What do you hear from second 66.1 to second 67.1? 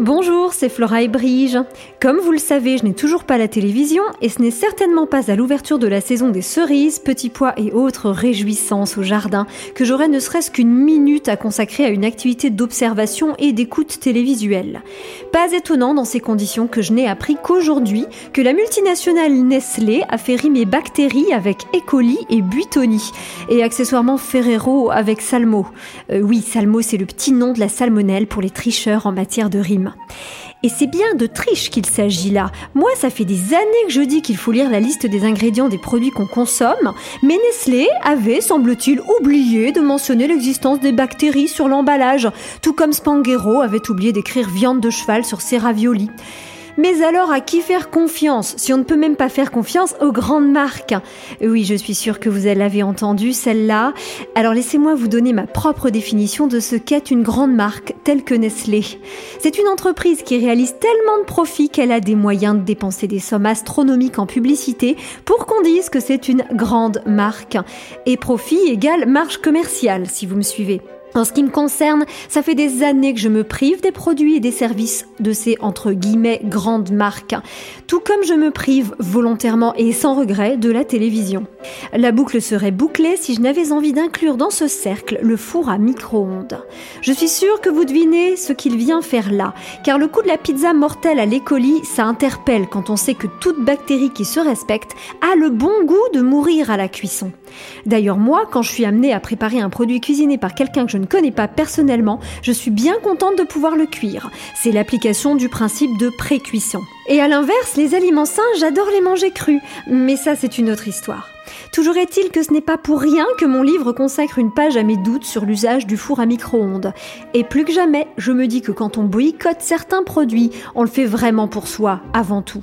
une grande